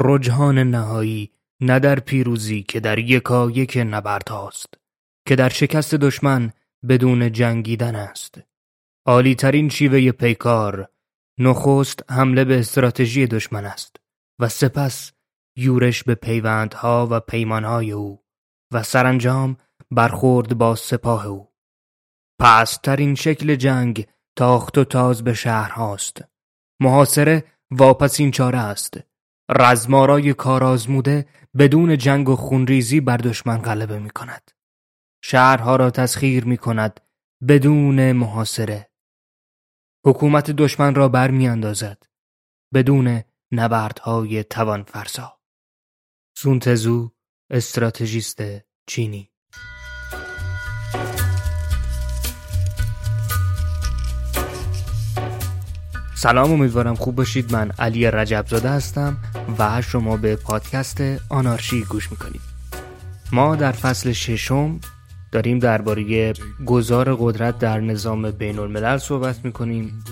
رجحان 0.00 0.58
نهایی 0.58 1.30
نه 1.60 1.78
در 1.78 2.00
پیروزی 2.00 2.62
که 2.62 2.80
در 2.80 2.98
یکا 2.98 3.50
یک 3.50 3.78
نبرد 3.90 4.28
هاست 4.28 4.74
که 5.26 5.36
در 5.36 5.48
شکست 5.48 5.94
دشمن 5.94 6.52
بدون 6.88 7.32
جنگیدن 7.32 7.94
است. 7.94 8.40
عالی 9.06 9.34
ترین 9.34 9.68
شیوه 9.68 10.12
پیکار 10.12 10.88
نخست 11.38 12.12
حمله 12.12 12.44
به 12.44 12.58
استراتژی 12.58 13.26
دشمن 13.26 13.64
است 13.64 13.96
و 14.38 14.48
سپس 14.48 15.12
یورش 15.56 16.04
به 16.04 16.14
پیوندها 16.14 17.08
و 17.10 17.20
پیمانهای 17.20 17.92
او 17.92 18.24
و 18.72 18.82
سرانجام 18.82 19.56
برخورد 19.90 20.58
با 20.58 20.74
سپاه 20.74 21.26
او. 21.26 21.48
پسترین 22.40 23.14
شکل 23.14 23.54
جنگ 23.54 24.06
تاخت 24.36 24.78
و 24.78 24.84
تاز 24.84 25.24
به 25.24 25.34
شهر 25.34 25.70
هاست 25.70 26.24
محاصره 26.80 27.44
واپسین 27.70 28.30
چاره 28.30 28.58
است 28.58 29.07
رزمارای 29.48 30.34
کارآزموده 30.34 31.26
بدون 31.58 31.98
جنگ 31.98 32.28
و 32.28 32.36
خونریزی 32.36 33.00
بر 33.00 33.16
دشمن 33.16 33.58
غلبه 33.58 33.98
می 33.98 34.10
کند. 34.10 34.50
شهرها 35.22 35.76
را 35.76 35.90
تسخیر 35.90 36.44
می 36.44 36.56
کند 36.56 37.00
بدون 37.48 38.12
محاصره. 38.12 38.90
حکومت 40.04 40.50
دشمن 40.50 40.94
را 40.94 41.08
برمیاندازد 41.08 42.02
بدون 42.74 43.22
نبردهای 43.52 44.44
توان 44.44 44.82
فرسا. 44.82 45.38
سونتزو 46.36 47.10
استراتژیست 47.50 48.42
چینی 48.86 49.32
سلام 56.20 56.52
امیدوارم 56.52 56.94
خوب 56.94 57.16
باشید. 57.16 57.52
من 57.52 57.70
علی 57.78 58.10
رجبزاده 58.10 58.70
هستم 58.70 59.16
و 59.58 59.82
شما 59.82 60.16
به 60.16 60.36
پادکست 60.36 61.02
آنارشی 61.28 61.84
گوش 61.84 62.10
می‌کنید. 62.10 62.40
ما 63.32 63.56
در 63.56 63.72
فصل 63.72 64.12
ششم 64.12 64.80
داریم 65.32 65.58
درباره 65.58 66.32
گذار 66.66 67.16
قدرت 67.20 67.58
در 67.58 67.80
نظام 67.80 68.30
بین 68.30 68.58
الملل 68.58 68.98
صحبت 68.98 69.44
می‌کنیم 69.44 70.04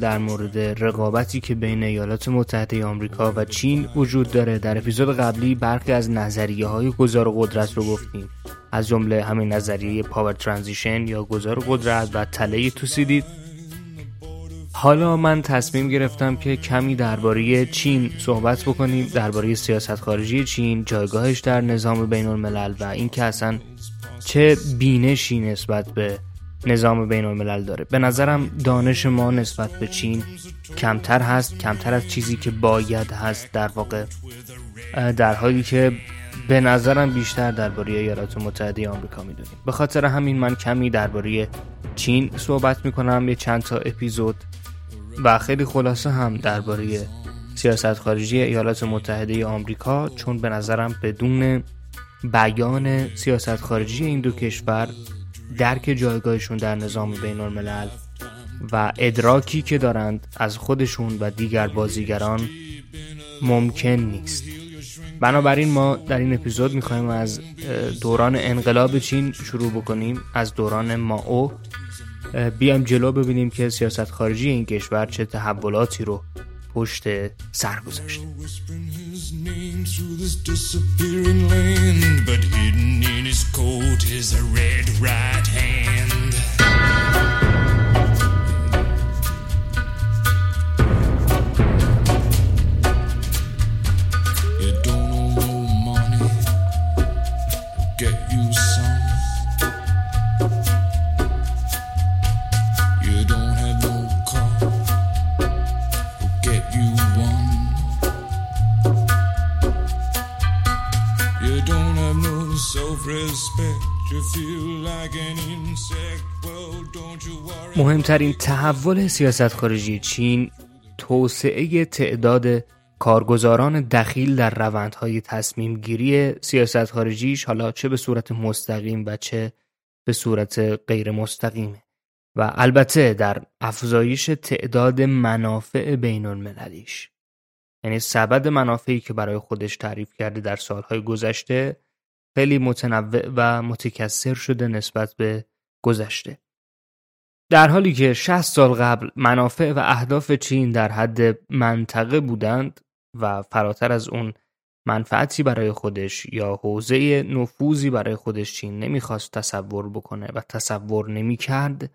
در 0.00 0.18
مورد 0.18 0.58
رقابتی 0.58 1.40
که 1.40 1.54
بین 1.54 1.82
ایالات 1.82 2.28
متحده 2.28 2.84
آمریکا 2.84 3.32
و 3.36 3.44
چین 3.44 3.88
وجود 3.96 4.30
داره. 4.30 4.58
در 4.58 4.78
اپیزود 4.78 5.16
قبلی 5.16 5.54
برخی 5.54 5.92
از 5.92 6.10
نظریه 6.10 6.66
های 6.66 6.90
گذار 6.90 7.32
قدرت 7.36 7.72
رو 7.72 7.84
گفتیم. 7.84 8.28
از 8.72 8.88
جمله 8.88 9.24
همین 9.24 9.52
نظریه 9.52 10.02
پاور 10.02 10.32
ترانزیشن 10.32 11.08
یا 11.08 11.24
گذار 11.24 11.58
قدرت 11.68 12.10
و 12.14 12.24
تله 12.24 12.70
توسیدید. 12.70 13.24
حالا 14.80 15.16
من 15.16 15.42
تصمیم 15.42 15.88
گرفتم 15.88 16.36
که 16.36 16.56
کمی 16.56 16.94
درباره 16.94 17.66
چین 17.66 18.10
صحبت 18.18 18.62
بکنیم 18.62 19.06
درباره 19.14 19.54
سیاست 19.54 19.94
خارجی 19.94 20.44
چین 20.44 20.84
جایگاهش 20.84 21.40
در 21.40 21.60
نظام 21.60 22.06
بین 22.06 22.26
الملل 22.26 22.74
و 22.80 22.84
اینکه 22.84 23.22
اصلا 23.24 23.58
چه 24.24 24.56
بینشی 24.78 25.38
نسبت 25.40 25.90
به 25.90 26.18
نظام 26.66 27.08
بین 27.08 27.24
الملل 27.24 27.64
داره. 27.64 27.84
به 27.84 27.98
نظرم 27.98 28.50
دانش 28.64 29.06
ما 29.06 29.30
نسبت 29.30 29.70
به 29.70 29.86
چین 29.86 30.22
کمتر 30.76 31.22
هست 31.22 31.58
کمتر 31.58 31.94
از 31.94 32.08
چیزی 32.08 32.36
که 32.36 32.50
باید 32.50 33.12
هست 33.12 33.52
در 33.52 33.68
واقع 33.68 34.04
در 35.16 35.34
حالی 35.34 35.62
که 35.62 35.92
به 36.48 36.60
نظرم 36.60 37.10
بیشتر 37.10 37.50
درباره 37.50 37.92
ایالات 37.92 38.38
متحده 38.38 38.88
آمریکا 38.88 39.22
می‌دونیم. 39.22 39.52
به 39.66 39.72
خاطر 39.72 40.04
همین 40.04 40.38
من 40.38 40.54
کمی 40.54 40.90
درباره 40.90 41.48
چین 41.96 42.30
صحبت 42.36 42.84
می‌کنم. 42.84 43.28
یه 43.28 43.34
چند 43.34 43.62
تا 43.62 43.76
اپیزود 43.76 44.36
و 45.24 45.38
خیلی 45.38 45.64
خلاصه 45.64 46.10
هم 46.10 46.36
درباره 46.36 47.06
سیاست 47.54 47.94
خارجی 47.94 48.40
ایالات 48.40 48.82
متحده 48.82 49.46
آمریکا 49.46 50.08
چون 50.08 50.38
به 50.38 50.48
نظرم 50.48 50.94
بدون 51.02 51.62
بیان 52.32 53.16
سیاست 53.16 53.56
خارجی 53.56 54.04
این 54.04 54.20
دو 54.20 54.30
کشور 54.30 54.88
درک 55.58 55.94
جایگاهشون 55.98 56.56
در 56.56 56.74
نظام 56.74 57.10
بین 57.10 57.40
الملل 57.40 57.88
و 58.72 58.92
ادراکی 58.98 59.62
که 59.62 59.78
دارند 59.78 60.26
از 60.36 60.56
خودشون 60.58 61.16
و 61.20 61.30
دیگر 61.30 61.68
بازیگران 61.68 62.40
ممکن 63.42 63.88
نیست. 63.88 64.44
بنابراین 65.20 65.68
ما 65.68 65.96
در 65.96 66.18
این 66.18 66.34
اپیزود 66.34 66.74
می‌خوایم 66.74 67.08
از 67.08 67.40
دوران 68.00 68.36
انقلاب 68.36 68.98
چین 68.98 69.32
شروع 69.32 69.70
بکنیم. 69.70 70.20
از 70.34 70.54
دوران 70.54 70.96
ماو 70.96 71.52
بیایم 72.58 72.84
جلو 72.84 73.12
ببینیم 73.12 73.50
که 73.50 73.70
سیاست 73.70 74.10
خارجی 74.10 74.50
این 74.50 74.66
کشور 74.66 75.06
چه 75.06 75.24
تحولاتی 75.24 76.04
رو 76.04 76.22
پشت 76.74 77.04
سر 77.52 77.80
گذاشته. 77.86 78.24
مهمترین 117.76 118.32
تحول 118.32 119.08
سیاست 119.08 119.54
خارجی 119.54 119.98
چین 119.98 120.50
توسعه 120.98 121.84
تعداد 121.84 122.64
کارگزاران 122.98 123.80
دخیل 123.80 124.36
در 124.36 124.50
روندهای 124.50 125.20
تصمیم 125.20 125.80
گیری 125.80 126.34
سیاست 126.40 126.84
خارجیش 126.84 127.44
حالا 127.44 127.72
چه 127.72 127.88
به 127.88 127.96
صورت 127.96 128.32
مستقیم 128.32 129.04
و 129.06 129.16
چه 129.16 129.52
به 130.04 130.12
صورت 130.12 130.58
غیر 130.88 131.10
مستقیمه 131.10 131.82
و 132.36 132.52
البته 132.54 133.14
در 133.14 133.42
افزایش 133.60 134.30
تعداد 134.42 135.02
منافع 135.02 135.96
بین 135.96 136.26
المللیش 136.26 137.10
یعنی 137.84 137.98
سبد 137.98 138.48
منافعی 138.48 139.00
که 139.00 139.12
برای 139.12 139.38
خودش 139.38 139.76
تعریف 139.76 140.14
کرده 140.14 140.40
در 140.40 140.56
سالهای 140.56 141.02
گذشته 141.02 141.76
خیلی 142.38 142.58
متنوع 142.58 143.30
و 143.36 143.62
متکثر 143.62 144.34
شده 144.34 144.68
نسبت 144.68 145.14
به 145.14 145.44
گذشته 145.84 146.38
در 147.50 147.68
حالی 147.68 147.92
که 147.92 148.14
60 148.14 148.40
سال 148.40 148.74
قبل 148.74 149.08
منافع 149.16 149.72
و 149.72 149.78
اهداف 149.78 150.32
چین 150.32 150.70
در 150.70 150.92
حد 150.92 151.38
منطقه 151.50 152.20
بودند 152.20 152.80
و 153.14 153.42
فراتر 153.42 153.92
از 153.92 154.08
اون 154.08 154.34
منفعتی 154.86 155.42
برای 155.42 155.72
خودش 155.72 156.26
یا 156.26 156.56
حوزه 156.56 157.22
نفوذی 157.22 157.90
برای 157.90 158.16
خودش 158.16 158.52
چین 158.52 158.78
نمی‌خواست 158.78 159.32
تصور 159.32 159.88
بکنه 159.88 160.26
و 160.34 160.40
تصور 160.40 161.10
نمی‌کرد 161.10 161.90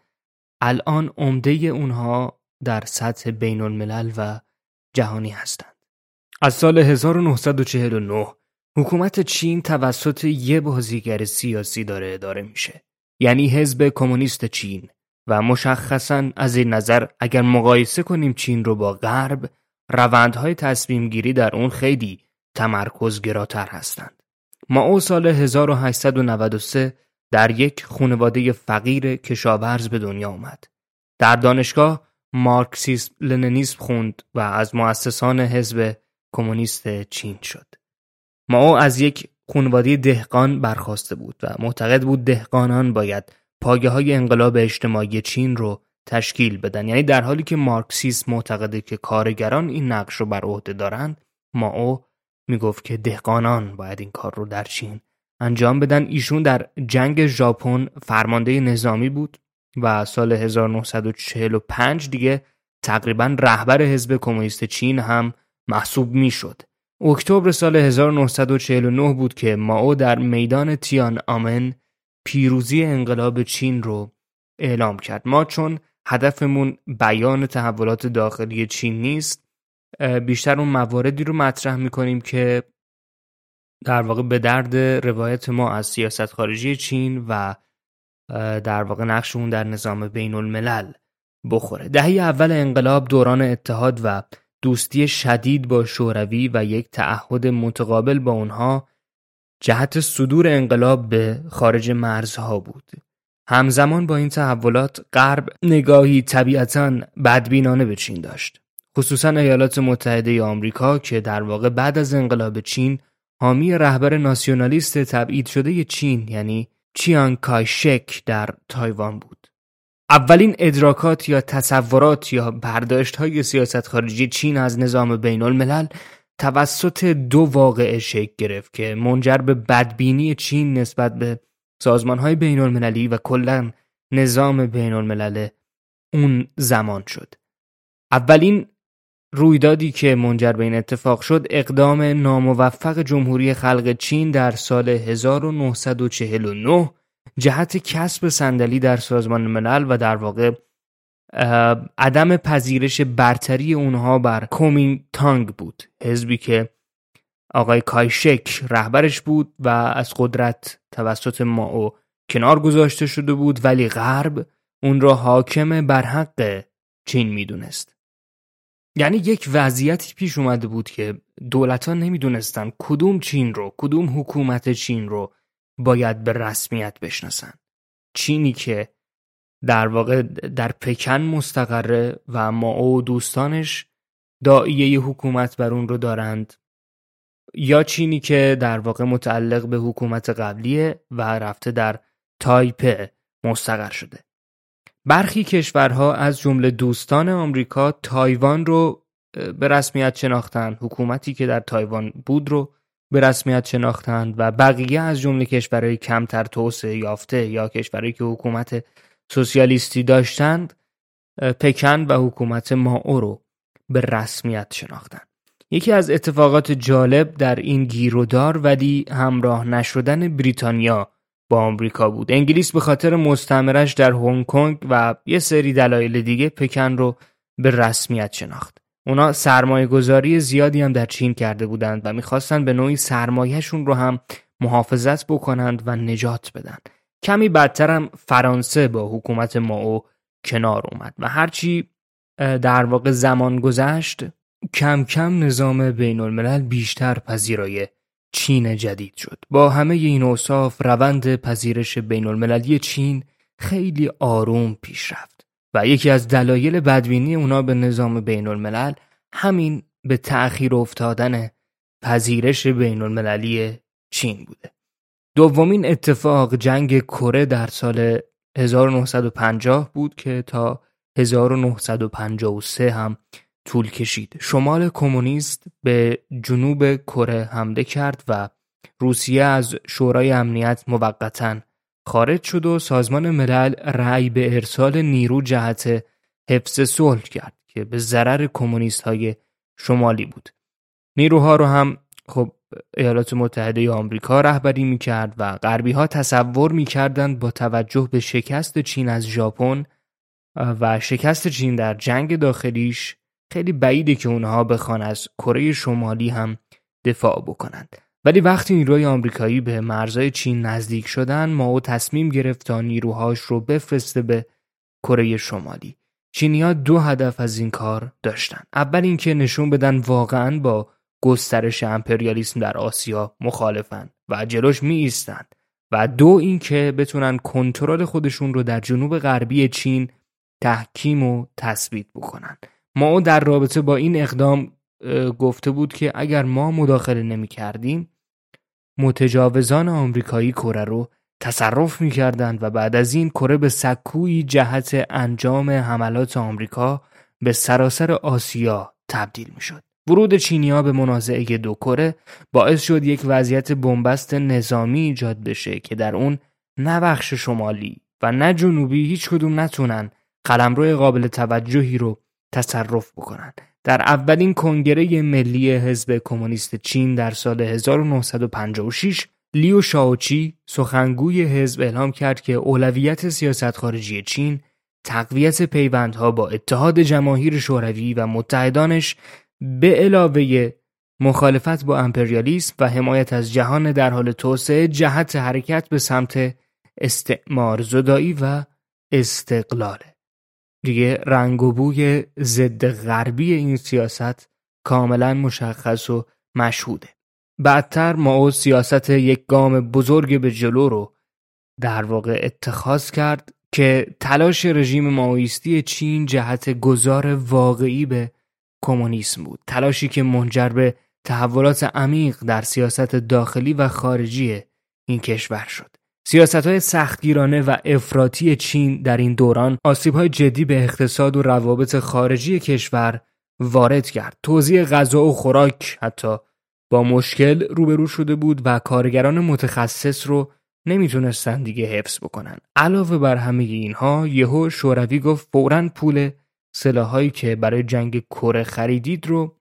الان 0.61 1.13
عمده 1.17 1.51
اونها 1.51 2.39
در 2.63 2.83
سطح 2.85 3.31
بین 3.31 3.61
الملل 3.61 4.11
و 4.17 4.39
جهانی 4.95 5.29
هستند. 5.29 5.75
از 6.41 6.53
سال 6.53 6.77
1949 6.77 8.27
حکومت 8.77 9.19
چین 9.19 9.61
توسط 9.61 10.23
یه 10.23 10.61
بازیگر 10.61 11.25
سیاسی 11.25 11.83
داره 11.83 12.13
اداره 12.13 12.41
میشه. 12.41 12.83
یعنی 13.19 13.49
حزب 13.49 13.89
کمونیست 13.89 14.45
چین 14.45 14.89
و 15.27 15.41
مشخصا 15.41 16.31
از 16.35 16.55
این 16.55 16.73
نظر 16.73 17.07
اگر 17.19 17.41
مقایسه 17.41 18.03
کنیم 18.03 18.33
چین 18.33 18.65
رو 18.65 18.75
با 18.75 18.93
غرب 18.93 19.49
روندهای 19.91 20.55
تصمیم 20.55 21.09
گیری 21.09 21.33
در 21.33 21.55
اون 21.55 21.69
خیلی 21.69 22.19
تمرکزگراتر 22.55 23.67
هستند. 23.67 24.23
ما 24.69 24.81
او 24.81 24.99
سال 24.99 25.27
1893 25.27 26.97
در 27.31 27.59
یک 27.59 27.83
خانواده 27.85 28.51
فقیر 28.51 29.15
کشاورز 29.15 29.89
به 29.89 29.99
دنیا 29.99 30.29
آمد. 30.29 30.63
در 31.19 31.35
دانشگاه 31.35 32.07
مارکسیسم 32.33 33.15
لنینیسم 33.21 33.77
خوند 33.79 34.21
و 34.33 34.39
از 34.39 34.75
مؤسسان 34.75 35.39
حزب 35.39 35.97
کمونیست 36.35 37.03
چین 37.03 37.39
شد. 37.41 37.82
ما 38.49 38.69
او 38.69 38.77
از 38.77 39.01
یک 39.01 39.29
خانواده 39.53 39.97
دهقان 39.97 40.61
برخواسته 40.61 41.15
بود 41.15 41.35
و 41.43 41.55
معتقد 41.59 42.01
بود 42.03 42.25
دهقانان 42.25 42.93
باید 42.93 43.23
پاگه 43.61 43.89
های 43.89 44.13
انقلاب 44.13 44.57
اجتماعی 44.57 45.21
چین 45.21 45.57
رو 45.57 45.81
تشکیل 46.07 46.57
بدن 46.57 46.87
یعنی 46.87 47.03
در 47.03 47.21
حالی 47.21 47.43
که 47.43 47.55
مارکسیسم 47.55 48.31
معتقده 48.31 48.81
که 48.81 48.97
کارگران 48.97 49.69
این 49.69 49.91
نقش 49.91 50.15
رو 50.15 50.25
بر 50.25 50.41
عهده 50.41 50.73
دارند 50.73 51.21
ما 51.53 51.67
او 51.67 52.05
می‌گفت 52.49 52.83
که 52.83 52.97
دهقانان 52.97 53.75
باید 53.75 53.99
این 53.99 54.11
کار 54.11 54.33
رو 54.35 54.45
در 54.45 54.63
چین 54.63 55.01
انجام 55.41 55.79
بدن 55.79 56.05
ایشون 56.05 56.43
در 56.43 56.69
جنگ 56.85 57.25
ژاپن 57.25 57.87
فرمانده 58.01 58.59
نظامی 58.59 59.09
بود 59.09 59.37
و 59.81 60.05
سال 60.05 60.33
1945 60.33 62.09
دیگه 62.09 62.45
تقریبا 62.83 63.35
رهبر 63.39 63.81
حزب 63.81 64.17
کمونیست 64.17 64.63
چین 64.63 64.99
هم 64.99 65.33
محسوب 65.67 66.11
می‌شد. 66.11 66.61
اکتبر 67.05 67.51
سال 67.51 67.75
1949 67.75 69.13
بود 69.13 69.33
که 69.33 69.55
ماو 69.55 69.95
در 69.95 70.19
میدان 70.19 70.75
تیان 70.75 71.19
آمن 71.27 71.73
پیروزی 72.25 72.83
انقلاب 72.83 73.43
چین 73.43 73.83
رو 73.83 74.11
اعلام 74.59 74.99
کرد. 74.99 75.21
ما 75.25 75.45
چون 75.45 75.79
هدفمون 76.07 76.77
بیان 76.87 77.45
تحولات 77.45 78.07
داخلی 78.07 78.67
چین 78.67 79.01
نیست 79.01 79.43
بیشتر 80.25 80.59
اون 80.59 80.69
مواردی 80.69 81.23
رو 81.23 81.33
مطرح 81.33 81.75
می‌کنیم 81.75 82.21
که 82.21 82.63
در 83.85 84.01
واقع 84.01 84.21
به 84.21 84.39
درد 84.39 84.75
روایت 85.05 85.49
ما 85.49 85.71
از 85.71 85.87
سیاست 85.87 86.25
خارجی 86.25 86.75
چین 86.75 87.25
و 87.27 87.53
در 88.59 88.83
واقع 88.83 89.03
نقشمون 89.03 89.49
در 89.49 89.63
نظام 89.63 90.07
بین 90.07 90.33
الملل 90.33 90.91
بخوره 91.51 91.89
دهه 91.89 92.09
اول 92.09 92.51
انقلاب 92.51 93.07
دوران 93.07 93.41
اتحاد 93.41 93.99
و 94.03 94.23
دوستی 94.63 95.07
شدید 95.07 95.67
با 95.67 95.85
شوروی 95.85 96.49
و 96.53 96.65
یک 96.65 96.89
تعهد 96.91 97.47
متقابل 97.47 98.19
با 98.19 98.31
اونها 98.31 98.87
جهت 99.61 99.99
صدور 99.99 100.47
انقلاب 100.47 101.09
به 101.09 101.41
خارج 101.49 101.91
مرزها 101.91 102.59
بود 102.59 102.91
همزمان 103.47 104.07
با 104.07 104.15
این 104.15 104.29
تحولات 104.29 105.05
غرب 105.13 105.49
نگاهی 105.63 106.21
طبیعتا 106.21 106.99
بدبینانه 107.25 107.85
به 107.85 107.95
چین 107.95 108.21
داشت 108.21 108.61
خصوصا 108.97 109.29
ایالات 109.29 109.77
متحده 109.77 110.43
آمریکا 110.43 110.99
که 110.99 111.21
در 111.21 111.43
واقع 111.43 111.69
بعد 111.69 111.97
از 111.97 112.13
انقلاب 112.13 112.59
چین 112.59 112.99
حامی 113.41 113.77
رهبر 113.77 114.17
ناسیونالیست 114.17 114.97
تبعید 114.97 115.47
شده 115.47 115.83
چین 115.83 116.27
یعنی 116.27 116.67
چیان 116.93 117.35
کایشک 117.35 118.25
در 118.25 118.49
تایوان 118.69 119.19
بود. 119.19 119.42
اولین 120.13 120.55
ادراکات 120.59 121.29
یا 121.29 121.41
تصورات 121.41 122.33
یا 122.33 122.51
برداشت 122.51 123.15
های 123.15 123.43
سیاست 123.43 123.87
خارجی 123.87 124.27
چین 124.27 124.57
از 124.57 124.79
نظام 124.79 125.17
بین 125.17 125.41
الملل 125.41 125.87
توسط 126.39 127.05
دو 127.05 127.39
واقعه 127.39 127.99
شکل 127.99 128.33
گرفت 128.37 128.73
که 128.73 128.95
منجر 128.95 129.37
به 129.37 129.53
بدبینی 129.53 130.35
چین 130.35 130.77
نسبت 130.77 131.15
به 131.15 131.39
سازمان 131.83 132.19
های 132.19 132.35
بین 132.35 132.59
المللی 132.59 133.07
و 133.07 133.17
کلا 133.17 133.71
نظام 134.11 134.67
بین 134.67 134.93
الملل 134.93 135.47
اون 136.13 136.47
زمان 136.57 137.03
شد. 137.07 137.33
اولین 138.11 138.65
رویدادی 139.35 139.91
که 139.91 140.15
منجر 140.15 140.53
به 140.53 140.63
این 140.63 140.75
اتفاق 140.75 141.21
شد 141.21 141.47
اقدام 141.49 142.01
ناموفق 142.01 142.99
جمهوری 142.99 143.53
خلق 143.53 143.93
چین 143.93 144.31
در 144.31 144.51
سال 144.51 144.89
1949 144.89 146.89
جهت 147.37 147.77
کسب 147.77 148.29
صندلی 148.29 148.79
در 148.79 148.97
سازمان 148.97 149.41
ملل 149.41 149.85
و 149.89 149.97
در 149.97 150.15
واقع 150.15 150.51
عدم 151.97 152.37
پذیرش 152.37 153.01
برتری 153.01 153.73
اونها 153.73 154.19
بر 154.19 154.45
کومین 154.45 155.05
تانگ 155.13 155.47
بود. 155.47 155.83
حزبی 156.03 156.37
که 156.37 156.69
آقای 157.53 157.81
کایشک 157.81 158.65
رهبرش 158.69 159.21
بود 159.21 159.53
و 159.59 159.69
از 159.69 160.13
قدرت 160.17 160.79
توسط 160.91 161.41
ماو 161.41 161.91
کنار 162.29 162.59
گذاشته 162.59 163.05
شده 163.05 163.33
بود 163.33 163.65
ولی 163.65 163.89
غرب 163.89 164.45
اون 164.83 165.01
را 165.01 165.15
حاکم 165.15 165.87
بر 165.87 166.01
حق 166.01 166.63
چین 167.05 167.29
می‌دونست. 167.29 167.95
یعنی 168.95 169.17
یک 169.17 169.49
وضعیتی 169.53 170.13
پیش 170.13 170.37
اومده 170.37 170.67
بود 170.67 170.89
که 170.89 171.21
دولت 171.51 171.85
ها 171.85 171.93
نمی‌دونستن 171.93 172.71
کدوم 172.79 173.19
چین 173.19 173.53
رو 173.53 173.73
کدوم 173.77 174.19
حکومت 174.19 174.69
چین 174.71 175.09
رو 175.09 175.33
باید 175.77 176.23
به 176.23 176.33
رسمیت 176.33 176.99
بشناسن. 176.99 177.53
چینی 178.13 178.53
که 178.53 178.89
در 179.65 179.87
واقع 179.87 180.21
در 180.21 180.71
پکن 180.71 181.21
مستقره 181.21 182.19
و 182.27 182.51
ما 182.51 182.71
او 182.71 183.01
دوستانش 183.01 183.85
دائیه 184.43 184.99
حکومت 184.99 185.57
بر 185.57 185.73
اون 185.73 185.87
رو 185.87 185.97
دارند 185.97 186.53
یا 187.53 187.83
چینی 187.83 188.19
که 188.19 188.57
در 188.59 188.79
واقع 188.79 189.03
متعلق 189.03 189.67
به 189.67 189.77
حکومت 189.77 190.29
قبلیه 190.29 191.03
و 191.11 191.21
رفته 191.21 191.71
در 191.71 191.99
تایپه 192.39 193.11
مستقر 193.43 193.89
شده. 193.89 194.19
برخی 195.05 195.43
کشورها 195.43 196.13
از 196.13 196.39
جمله 196.39 196.71
دوستان 196.71 197.29
آمریکا 197.29 197.91
تایوان 197.91 198.65
رو 198.65 199.05
به 199.59 199.67
رسمیت 199.67 200.15
شناختند 200.15 200.77
حکومتی 200.81 201.33
که 201.33 201.47
در 201.47 201.59
تایوان 201.59 202.09
بود 202.25 202.49
رو 202.49 202.73
به 203.13 203.19
رسمیت 203.19 203.65
شناختند 203.67 204.35
و 204.37 204.51
بقیه 204.51 205.01
از 205.01 205.21
جمله 205.21 205.45
کشورهای 205.45 205.97
کمتر 205.97 206.43
توسعه 206.43 206.97
یافته 206.97 207.47
یا 207.47 207.67
کشورهایی 207.67 208.13
که 208.13 208.23
حکومت 208.23 208.85
سوسیالیستی 209.31 210.03
داشتند 210.03 210.73
پکن 211.59 212.05
و 212.09 212.27
حکومت 212.27 212.71
ماو 212.71 213.19
رو 213.19 213.41
به 213.89 214.01
رسمیت 214.01 214.73
شناختند. 214.73 215.27
یکی 215.71 215.91
از 215.91 216.09
اتفاقات 216.09 216.71
جالب 216.71 217.37
در 217.37 217.55
این 217.55 217.85
گیرودار 217.85 218.57
ولی 218.57 219.05
همراه 219.11 219.67
نشدن 219.67 220.37
بریتانیا 220.37 221.09
با 221.49 221.61
آمریکا 221.61 222.09
بود. 222.09 222.31
انگلیس 222.31 222.71
به 222.71 222.79
خاطر 222.79 223.15
مستعمرش 223.15 223.93
در 223.93 224.11
هنگ 224.11 224.45
کنگ 224.45 224.77
و 224.89 225.15
یه 225.25 225.39
سری 225.39 225.73
دلایل 225.73 226.21
دیگه 226.21 226.49
پکن 226.49 226.97
رو 226.97 227.15
به 227.57 227.71
رسمیت 227.71 228.33
شناخت. 228.33 228.82
اونا 229.07 229.33
سرمایه 229.33 229.87
گذاری 229.87 230.39
زیادی 230.39 230.81
هم 230.81 230.93
در 230.93 231.05
چین 231.05 231.33
کرده 231.33 231.67
بودند 231.67 232.01
و 232.05 232.13
می‌خواستن 232.13 232.65
به 232.65 232.73
نوعی 232.73 232.95
سرمایهشون 232.95 233.85
رو 233.85 233.93
هم 233.93 234.19
محافظت 234.59 235.27
بکنند 235.27 235.83
و 235.85 235.95
نجات 235.95 236.51
بدن. 236.55 236.77
کمی 237.23 237.49
بدتر 237.49 237.91
هم 237.91 238.09
فرانسه 238.17 238.87
با 238.87 239.09
حکومت 239.09 239.57
ماو 239.57 240.03
کنار 240.45 240.83
اومد 240.91 241.13
و 241.19 241.27
هرچی 241.27 241.89
در 242.37 242.85
واقع 242.85 243.11
زمان 243.11 243.59
گذشت 243.59 244.25
کم 244.73 245.03
کم 245.03 245.43
نظام 245.43 245.91
بین 245.91 246.19
الملل 246.19 246.61
بیشتر 246.61 247.13
پذیرای 247.19 247.87
چین 248.31 248.75
جدید 248.77 249.15
شد. 249.17 249.37
با 249.49 249.69
همه 249.69 249.95
این 249.95 250.23
اوصاف 250.23 250.81
روند 250.81 251.35
پذیرش 251.35 251.97
بین 251.97 252.27
المللی 252.27 252.79
چین 252.79 253.23
خیلی 253.59 254.09
آروم 254.19 254.77
پیش 254.81 255.11
رفت. 255.11 255.32
و 255.73 255.87
یکی 255.87 256.09
از 256.09 256.27
دلایل 256.27 256.79
بدبینی 256.79 257.35
اونا 257.35 257.61
به 257.61 257.73
نظام 257.73 258.21
بین 258.21 258.47
الملل 258.47 258.93
همین 259.33 259.83
به 260.03 260.17
تأخیر 260.17 260.75
افتادن 260.75 261.49
پذیرش 262.01 262.67
بین 262.67 263.01
المللی 263.01 263.79
چین 264.11 264.45
بوده 264.45 264.71
دومین 265.35 265.85
اتفاق 265.85 266.55
جنگ 266.55 266.99
کره 266.99 267.45
در 267.45 267.67
سال 267.67 268.19
1950 268.57 269.91
بود 269.93 270.15
که 270.15 270.43
تا 270.47 270.81
1953 271.17 272.91
هم 272.91 273.17
طول 273.65 273.89
کشید. 273.89 274.35
شمال 274.39 274.89
کمونیست 274.89 275.63
به 275.83 276.19
جنوب 276.43 276.95
کره 276.95 277.43
حمله 277.43 277.83
کرد 277.83 278.23
و 278.27 278.49
روسیه 278.99 279.43
از 279.43 279.75
شورای 279.87 280.31
امنیت 280.31 280.83
موقتا 280.87 281.55
خارج 282.07 282.43
شد 282.43 282.65
و 282.65 282.79
سازمان 282.79 283.29
ملل 283.29 283.73
رأی 283.75 284.29
به 284.29 284.55
ارسال 284.55 285.01
نیرو 285.01 285.41
جهت 285.41 286.05
حفظ 286.49 286.81
صلح 286.81 287.21
کرد 287.21 287.53
که 287.67 287.83
به 287.83 287.97
ضرر 287.97 288.47
کمونیست 288.53 289.01
های 289.01 289.35
شمالی 289.79 290.25
بود. 290.25 290.49
نیروها 291.17 291.55
رو 291.55 291.65
هم 291.65 291.97
خب 292.29 292.51
ایالات 292.97 293.33
متحده 293.33 293.91
آمریکا 293.91 294.41
رهبری 294.41 294.83
می‌کرد 294.83 295.33
و 295.37 295.57
غربی 295.57 295.91
ها 295.91 296.07
تصور 296.07 296.71
می‌کردند 296.71 297.39
با 297.39 297.51
توجه 297.51 298.09
به 298.11 298.19
شکست 298.19 298.79
چین 298.79 299.09
از 299.09 299.27
ژاپن 299.27 299.85
و 300.55 300.99
شکست 300.99 301.47
چین 301.47 301.75
در 301.75 301.93
جنگ 301.93 302.39
داخلیش 302.39 303.17
خیلی 303.53 303.71
بعیده 303.71 304.15
که 304.15 304.29
اونها 304.29 304.63
بخوان 304.63 305.01
از 305.01 305.27
کره 305.37 305.73
شمالی 305.73 306.29
هم 306.29 306.57
دفاع 307.05 307.41
بکنند 307.41 307.95
ولی 308.25 308.41
وقتی 308.41 308.75
نیروی 308.75 309.05
آمریکایی 309.05 309.61
به 309.61 309.81
مرزهای 309.81 310.31
چین 310.31 310.61
نزدیک 310.61 311.07
شدن 311.07 311.49
ماو 311.49 311.79
تصمیم 311.79 312.29
گرفت 312.29 312.67
تا 312.67 312.81
نیروهاش 312.81 313.39
رو 313.39 313.59
بفرسته 313.59 314.21
به 314.21 314.45
کره 315.03 315.37
شمالی. 315.37 315.97
چینیا 316.35 316.73
دو 316.73 316.99
هدف 316.99 317.39
از 317.39 317.57
این 317.57 317.71
کار 317.71 318.11
داشتن. 318.23 318.63
اول 318.73 319.03
اینکه 319.03 319.33
نشون 319.33 319.69
بدن 319.69 319.97
واقعا 319.97 320.59
با 320.59 320.89
گسترش 321.23 321.83
امپریالیسم 321.83 322.59
در 322.59 322.77
آسیا 322.77 323.35
مخالفن 323.41 324.09
و 324.29 324.45
جلوش 324.45 324.83
می 324.83 324.95
ایستند 324.95 325.55
و 325.91 326.07
دو 326.07 326.27
اینکه 326.27 326.93
بتونن 326.97 327.37
کنترل 327.37 328.05
خودشون 328.05 328.53
رو 328.53 328.63
در 328.63 328.79
جنوب 328.79 329.19
غربی 329.19 329.67
چین 329.67 330.09
تحکیم 330.61 331.23
و 331.23 331.45
تثبیت 331.57 332.07
بکنن. 332.15 332.57
ما 332.95 333.19
در 333.19 333.39
رابطه 333.39 333.81
با 333.81 333.95
این 333.95 334.15
اقدام 334.15 334.71
گفته 335.39 335.71
بود 335.71 335.93
که 335.93 336.11
اگر 336.15 336.43
ما 336.43 336.71
مداخله 336.71 337.23
نمی 337.23 337.47
کردیم 337.47 338.09
متجاوزان 338.97 339.89
آمریکایی 339.89 340.51
کره 340.51 340.83
رو 340.83 341.09
تصرف 341.39 342.01
می 342.01 342.11
کردند 342.11 342.63
و 342.63 342.69
بعد 342.69 342.95
از 342.95 343.13
این 343.13 343.29
کره 343.29 343.57
به 343.57 343.69
سکویی 343.69 344.43
جهت 344.43 345.05
انجام 345.09 345.69
حملات 345.69 346.37
آمریکا 346.37 347.01
به 347.41 347.53
سراسر 347.53 348.11
آسیا 348.11 348.93
تبدیل 349.09 349.51
می 349.55 349.61
شد. 349.61 349.83
ورود 350.09 350.35
چینیا 350.35 350.81
به 350.81 350.91
منازعه 350.91 351.57
دو 351.57 351.73
کره 351.73 352.15
باعث 352.53 352.81
شد 352.81 353.03
یک 353.03 353.21
وضعیت 353.25 353.71
بنبست 353.71 354.33
نظامی 354.33 354.99
ایجاد 354.99 355.43
بشه 355.43 355.79
که 355.79 355.95
در 355.95 356.15
اون 356.15 356.39
نه 356.77 356.99
بخش 356.99 357.33
شمالی 357.33 358.01
و 358.21 358.31
نه 358.31 358.53
جنوبی 358.53 359.07
هیچ 359.07 359.29
کدوم 359.29 359.59
نتونن 359.59 360.11
قلمرو 360.43 360.97
قابل 360.97 361.27
توجهی 361.27 361.97
رو 361.97 362.19
تصرف 362.51 363.11
بکنن 363.11 363.53
در 363.83 364.01
اولین 364.01 364.53
کنگره 364.53 365.21
ملی 365.21 365.71
حزب 365.71 366.21
کمونیست 366.25 366.75
چین 366.75 367.15
در 367.15 367.31
سال 367.31 367.61
1956 367.61 369.27
لیو 369.55 369.81
شاوچی 369.81 370.57
سخنگوی 370.65 371.43
حزب 371.43 371.81
اعلام 371.81 372.11
کرد 372.11 372.41
که 372.41 372.53
اولویت 372.53 373.29
سیاست 373.29 373.77
خارجی 373.77 374.21
چین 374.21 374.59
تقویت 375.05 375.63
پیوندها 375.63 376.31
با 376.31 376.49
اتحاد 376.49 376.99
جماهیر 376.99 377.59
شوروی 377.59 378.13
و 378.13 378.27
متحدانش 378.27 379.15
به 379.61 379.95
علاوه 379.95 380.71
مخالفت 381.19 381.85
با 381.85 381.99
امپریالیسم 381.99 382.75
و 382.79 382.89
حمایت 382.89 383.33
از 383.33 383.53
جهان 383.53 383.91
در 383.91 384.09
حال 384.09 384.31
توسعه 384.31 384.87
جهت 384.87 385.35
حرکت 385.35 385.89
به 385.89 385.97
سمت 385.97 386.55
استعمار 387.01 387.81
زدایی 387.81 388.33
و 388.41 388.63
استقلاله. 389.11 390.12
دیگه 390.83 391.15
رنگ 391.25 391.63
و 391.63 391.71
بوی 391.71 392.23
ضد 392.39 392.91
غربی 392.91 393.53
این 393.53 393.75
سیاست 393.75 394.49
کاملا 394.85 395.33
مشخص 395.33 396.09
و 396.09 396.25
مشهوده. 396.55 397.09
بعدتر 397.59 398.15
ماو 398.15 398.51
سیاست 398.51 399.09
یک 399.09 399.45
گام 399.47 399.91
بزرگ 399.91 400.41
به 400.41 400.51
جلو 400.51 400.89
رو 400.89 401.13
در 401.81 402.03
واقع 402.03 402.39
اتخاذ 402.43 403.11
کرد 403.11 403.53
که 403.71 404.15
تلاش 404.19 404.65
رژیم 404.65 405.09
ماویستی 405.09 405.81
چین 405.81 406.25
جهت 406.25 406.69
گذار 406.69 407.35
واقعی 407.35 408.05
به 408.05 408.31
کمونیسم 408.83 409.43
بود. 409.43 409.59
تلاشی 409.67 410.07
که 410.07 410.23
منجر 410.23 410.69
به 410.69 410.95
تحولات 411.23 411.83
عمیق 411.83 412.37
در 412.43 412.61
سیاست 412.61 413.15
داخلی 413.15 413.73
و 413.73 413.87
خارجی 413.87 414.61
این 415.07 415.19
کشور 415.19 415.65
شد. 415.67 415.95
سیاست 416.25 416.67
های 416.67 416.79
سختگیرانه 416.79 417.61
و 417.61 417.77
افراطی 417.85 418.55
چین 418.55 419.01
در 419.01 419.17
این 419.17 419.33
دوران 419.33 419.77
آسیب 419.83 420.15
های 420.15 420.29
جدی 420.29 420.65
به 420.65 420.83
اقتصاد 420.83 421.37
و 421.37 421.41
روابط 421.41 421.99
خارجی 421.99 422.59
کشور 422.59 423.21
وارد 423.59 424.09
کرد. 424.09 424.37
توزیع 424.43 424.83
غذا 424.83 425.23
و 425.23 425.33
خوراک 425.33 425.97
حتی 426.01 426.37
با 426.91 427.03
مشکل 427.03 427.63
روبرو 427.63 428.07
شده 428.07 428.35
بود 428.35 428.61
و 428.65 428.79
کارگران 428.79 429.39
متخصص 429.39 430.27
رو 430.27 430.51
نمی‌تونستن 430.87 431.63
دیگه 431.63 431.85
حفظ 431.85 432.19
بکنن. 432.19 432.57
علاوه 432.75 433.17
بر 433.17 433.35
همه 433.35 433.63
اینها 433.63 434.27
یهو 434.27 434.69
شوروی 434.69 435.19
گفت 435.19 435.47
فورا 435.51 435.89
پول 435.95 436.29
سلاحایی 436.75 437.29
که 437.29 437.55
برای 437.55 437.83
جنگ 437.83 438.19
کره 438.19 438.63
خریدید 438.63 439.27
رو 439.27 439.55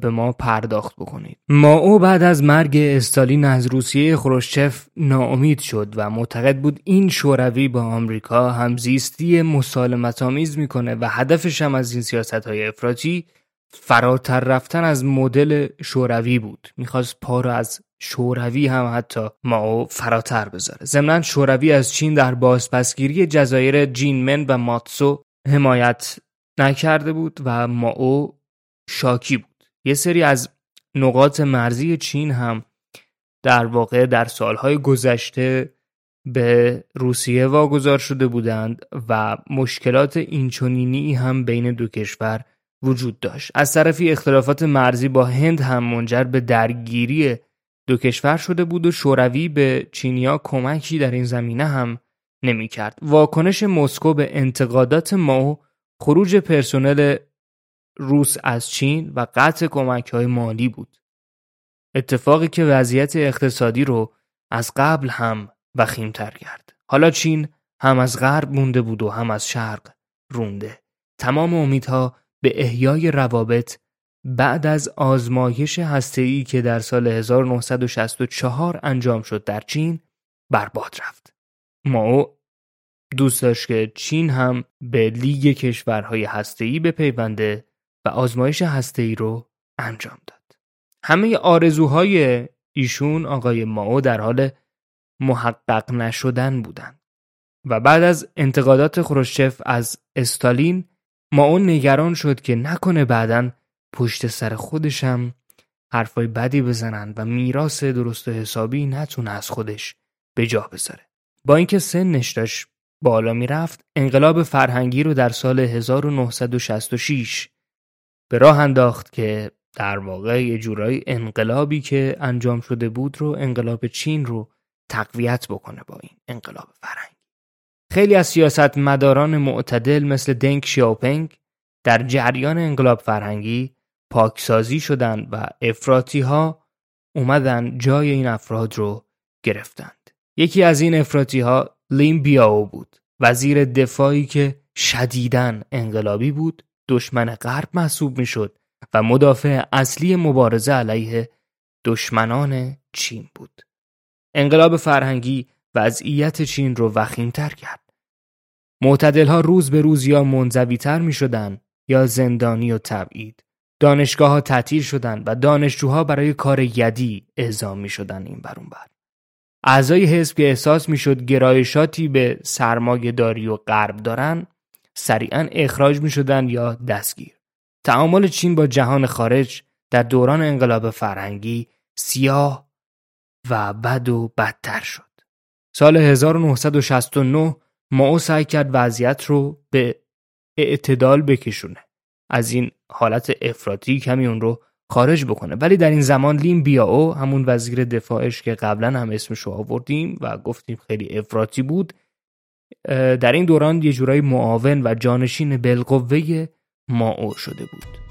به 0.00 0.10
ما 0.10 0.32
پرداخت 0.32 0.96
بکنید. 0.96 1.38
ما 1.48 1.74
او 1.74 1.98
بعد 1.98 2.22
از 2.22 2.42
مرگ 2.42 2.76
استالین 2.76 3.44
از 3.44 3.66
روسیه 3.66 4.16
خروشچف 4.16 4.86
ناامید 4.96 5.60
شد 5.60 5.92
و 5.96 6.10
معتقد 6.10 6.60
بود 6.60 6.80
این 6.84 7.08
شوروی 7.08 7.68
با 7.68 7.82
آمریکا 7.82 8.50
همزیستی 8.50 9.42
مسالمت 9.42 10.22
آمیز 10.22 10.58
می‌کنه 10.58 10.94
و 10.94 11.08
هدفش 11.10 11.62
هم 11.62 11.74
از 11.74 11.92
این 11.92 12.02
سیاست 12.02 12.46
های 12.46 12.66
افراطی 12.66 13.24
فراتر 13.72 14.40
رفتن 14.40 14.84
از 14.84 15.04
مدل 15.04 15.68
شوروی 15.82 16.38
بود. 16.38 16.68
می‌خواست 16.76 17.16
پا 17.20 17.40
رو 17.40 17.50
از 17.50 17.80
شوروی 18.00 18.66
هم 18.66 18.92
حتی 18.96 19.28
ماو 19.44 19.86
فراتر 19.90 20.48
بذاره. 20.48 20.84
ضمنا 20.84 21.22
شوروی 21.22 21.72
از 21.72 21.92
چین 21.92 22.14
در 22.14 22.34
بازپسگیری 22.34 23.26
جزایر 23.26 23.86
جینمن 23.86 24.44
و 24.48 24.58
ماتسو 24.58 25.22
حمایت 25.48 26.16
نکرده 26.58 27.12
بود 27.12 27.40
و 27.44 27.68
ماو 27.68 28.38
شاکی 28.90 29.36
بود. 29.36 29.53
یه 29.84 29.94
سری 29.94 30.22
از 30.22 30.48
نقاط 30.94 31.40
مرزی 31.40 31.96
چین 31.96 32.30
هم 32.30 32.64
در 33.42 33.66
واقع 33.66 34.06
در 34.06 34.24
سالهای 34.24 34.78
گذشته 34.78 35.74
به 36.26 36.84
روسیه 36.94 37.46
واگذار 37.46 37.98
شده 37.98 38.26
بودند 38.26 38.86
و 39.08 39.36
مشکلات 39.50 40.16
اینچنینی 40.16 41.14
هم 41.14 41.44
بین 41.44 41.72
دو 41.72 41.88
کشور 41.88 42.44
وجود 42.82 43.20
داشت 43.20 43.50
از 43.54 43.72
طرفی 43.72 44.10
اختلافات 44.10 44.62
مرزی 44.62 45.08
با 45.08 45.24
هند 45.24 45.60
هم 45.60 45.84
منجر 45.84 46.24
به 46.24 46.40
درگیری 46.40 47.36
دو 47.86 47.96
کشور 47.96 48.36
شده 48.36 48.64
بود 48.64 48.86
و 48.86 48.90
شوروی 48.90 49.48
به 49.48 49.86
چینیا 49.92 50.40
کمکی 50.44 50.98
در 50.98 51.10
این 51.10 51.24
زمینه 51.24 51.64
هم 51.64 51.98
نمی 52.42 52.68
کرد. 52.68 52.98
واکنش 53.02 53.62
مسکو 53.62 54.14
به 54.14 54.38
انتقادات 54.38 55.14
ماو 55.14 55.58
خروج 56.00 56.36
پرسنل 56.36 57.16
روس 57.98 58.36
از 58.44 58.70
چین 58.70 59.12
و 59.16 59.26
قطع 59.34 59.66
کمک 59.66 60.08
های 60.08 60.26
مالی 60.26 60.68
بود. 60.68 60.96
اتفاقی 61.94 62.48
که 62.48 62.64
وضعیت 62.64 63.16
اقتصادی 63.16 63.84
رو 63.84 64.14
از 64.50 64.72
قبل 64.76 65.08
هم 65.08 65.48
وخیمتر 65.74 66.30
کرد. 66.30 66.76
حالا 66.90 67.10
چین 67.10 67.48
هم 67.80 67.98
از 67.98 68.20
غرب 68.20 68.52
مونده 68.52 68.82
بود 68.82 69.02
و 69.02 69.10
هم 69.10 69.30
از 69.30 69.48
شرق 69.48 69.92
رونده. 70.32 70.82
تمام 71.20 71.54
امیدها 71.54 72.16
به 72.42 72.52
احیای 72.62 73.10
روابط 73.10 73.78
بعد 74.24 74.66
از 74.66 74.88
آزمایش 74.88 75.78
هسته‌ای 75.78 76.44
که 76.44 76.62
در 76.62 76.78
سال 76.78 77.06
1964 77.06 78.80
انجام 78.82 79.22
شد 79.22 79.44
در 79.44 79.60
چین 79.60 80.00
برباد 80.50 80.96
رفت. 81.08 81.34
ماو 81.86 82.38
دوست 83.16 83.42
داشت 83.42 83.66
که 83.66 83.92
چین 83.94 84.30
هم 84.30 84.64
به 84.80 85.10
لیگ 85.10 85.56
کشورهای 85.56 86.24
هسته‌ای 86.24 86.80
بپیونده 86.80 87.64
و 88.04 88.08
آزمایش 88.08 88.62
هسته‌ای 88.62 89.14
رو 89.14 89.50
انجام 89.78 90.18
داد. 90.26 90.56
همه 91.04 91.36
آرزوهای 91.36 92.48
ایشون 92.72 93.26
آقای 93.26 93.64
ماو 93.64 94.00
در 94.00 94.20
حال 94.20 94.50
محقق 95.20 95.92
نشدن 95.92 96.62
بودند 96.62 97.00
و 97.64 97.80
بعد 97.80 98.02
از 98.02 98.28
انتقادات 98.36 99.02
خروشچف 99.02 99.62
از 99.66 99.98
استالین 100.16 100.84
ما 101.32 101.44
اون 101.44 101.70
نگران 101.70 102.14
شد 102.14 102.40
که 102.40 102.54
نکنه 102.54 103.04
بعدا 103.04 103.50
پشت 103.92 104.26
سر 104.26 104.54
خودشم 104.54 105.34
حرفای 105.92 106.26
بدی 106.26 106.62
بزنن 106.62 107.14
و 107.16 107.24
میراث 107.24 107.84
درست 107.84 108.28
حسابی 108.28 108.86
نتونه 108.86 109.30
از 109.30 109.50
خودش 109.50 109.96
به 110.36 110.46
جا 110.46 110.68
بذاره 110.72 111.06
با 111.44 111.56
اینکه 111.56 111.78
سنش 111.78 112.32
داشت 112.32 112.66
بالا 113.02 113.32
می‌رفت 113.32 113.84
انقلاب 113.96 114.42
فرهنگی 114.42 115.02
رو 115.02 115.14
در 115.14 115.28
سال 115.28 115.60
1966 115.60 117.48
به 118.30 118.38
راه 118.38 118.58
انداخت 118.58 119.12
که 119.12 119.50
در 119.76 119.98
واقع 119.98 120.44
یه 120.44 120.58
جورایی 120.58 121.04
انقلابی 121.06 121.80
که 121.80 122.16
انجام 122.20 122.60
شده 122.60 122.88
بود 122.88 123.20
رو 123.20 123.36
انقلاب 123.38 123.86
چین 123.86 124.26
رو 124.26 124.50
تقویت 124.90 125.46
بکنه 125.48 125.82
با 125.86 125.98
این 126.02 126.18
انقلاب 126.28 126.68
فرهنگی 126.82 127.16
خیلی 127.92 128.14
از 128.14 128.26
سیاست 128.26 128.78
مداران 128.78 129.36
معتدل 129.36 130.04
مثل 130.04 130.32
دنگ 130.34 130.64
شیاوپنگ 130.64 131.38
در 131.84 132.02
جریان 132.02 132.58
انقلاب 132.58 133.00
فرهنگی 133.00 133.76
پاکسازی 134.12 134.80
شدند 134.80 135.28
و 135.32 135.46
افراتی 135.62 136.20
ها 136.20 136.66
اومدن 137.16 137.78
جای 137.78 138.10
این 138.10 138.26
افراد 138.26 138.74
رو 138.78 139.04
گرفتند. 139.44 140.10
یکی 140.36 140.62
از 140.62 140.80
این 140.80 140.94
افراتی 140.94 141.40
ها 141.40 141.76
لیم 141.90 142.22
بیاو 142.22 142.66
بود 142.66 142.96
وزیر 143.20 143.64
دفاعی 143.64 144.26
که 144.26 144.60
شدیدن 144.76 145.62
انقلابی 145.72 146.32
بود 146.32 146.62
دشمن 146.88 147.34
غرب 147.34 147.68
محسوب 147.74 148.18
می‌شد 148.18 148.58
و 148.94 149.02
مدافع 149.02 149.64
اصلی 149.72 150.16
مبارزه 150.16 150.72
علیه 150.72 151.30
دشمنان 151.84 152.76
چین 152.92 153.28
بود. 153.34 153.62
انقلاب 154.34 154.76
فرهنگی 154.76 155.46
وضعیت 155.74 156.42
چین 156.42 156.76
رو 156.76 156.92
وخیمتر 156.92 157.48
کرد. 157.48 157.80
معتدل 158.82 159.26
ها 159.26 159.40
روز 159.40 159.70
به 159.70 159.80
روز 159.80 160.06
یا 160.06 160.24
منزوی 160.24 160.76
تر 160.76 160.98
می 160.98 161.12
شدن 161.12 161.60
یا 161.88 162.06
زندانی 162.06 162.72
و 162.72 162.78
تبعید. 162.78 163.44
دانشگاه 163.80 164.30
ها 164.30 164.40
تعطیل 164.40 164.82
شدند 164.82 165.22
و 165.26 165.34
دانشجوها 165.34 166.04
برای 166.04 166.34
کار 166.34 166.60
یدی 166.60 167.26
اعزام 167.36 167.78
می 167.78 167.88
شدن 167.88 168.26
این 168.26 168.40
برون 168.40 168.68
بر. 168.68 168.86
اعضای 169.64 170.04
حزب 170.04 170.36
که 170.36 170.48
احساس 170.48 170.88
می 170.88 170.96
شد 170.96 171.22
گرایشاتی 171.22 172.08
به 172.08 172.40
سرمایه 172.44 173.12
داری 173.12 173.46
و 173.46 173.56
غرب 173.56 173.96
دارن 173.96 174.46
سریعا 174.96 175.48
اخراج 175.52 176.00
می 176.00 176.10
شدن 176.10 176.48
یا 176.48 176.74
دستگیر. 176.74 177.32
تعامل 177.84 178.28
چین 178.28 178.54
با 178.54 178.66
جهان 178.66 179.06
خارج 179.06 179.62
در 179.90 180.02
دوران 180.02 180.42
انقلاب 180.42 180.90
فرهنگی 180.90 181.68
سیاه 181.98 182.68
و 183.50 183.72
بد 183.72 184.08
و 184.08 184.32
بدتر 184.38 184.80
شد. 184.80 185.02
سال 185.76 185.96
1969 185.96 187.56
ماو 187.90 188.18
سعی 188.18 188.44
کرد 188.44 188.70
وضعیت 188.72 189.24
رو 189.24 189.64
به 189.70 190.00
اعتدال 190.58 191.22
بکشونه. 191.22 191.84
از 192.30 192.52
این 192.52 192.70
حالت 192.92 193.32
افراطی 193.42 194.00
کمی 194.00 194.26
اون 194.26 194.40
رو 194.40 194.62
خارج 194.90 195.24
بکنه 195.24 195.54
ولی 195.54 195.76
در 195.76 195.90
این 195.90 196.00
زمان 196.00 196.36
لیم 196.36 196.62
بیاو 196.62 197.14
همون 197.14 197.44
وزیر 197.46 197.84
دفاعش 197.84 198.42
که 198.42 198.54
قبلا 198.54 199.00
هم 199.00 199.10
اسمش 199.10 199.38
رو 199.38 199.52
آوردیم 199.52 200.18
و 200.20 200.38
گفتیم 200.38 200.76
خیلی 200.86 201.18
افراطی 201.18 201.62
بود 201.62 201.92
در 203.20 203.32
این 203.32 203.44
دوران 203.44 203.82
یه 203.82 203.92
جورایی 203.92 204.20
معاون 204.20 204.86
و 204.86 204.94
جانشین 204.94 205.56
بالقوه 205.56 206.46
ماو 206.88 207.34
شده 207.34 207.64
بود. 207.72 208.03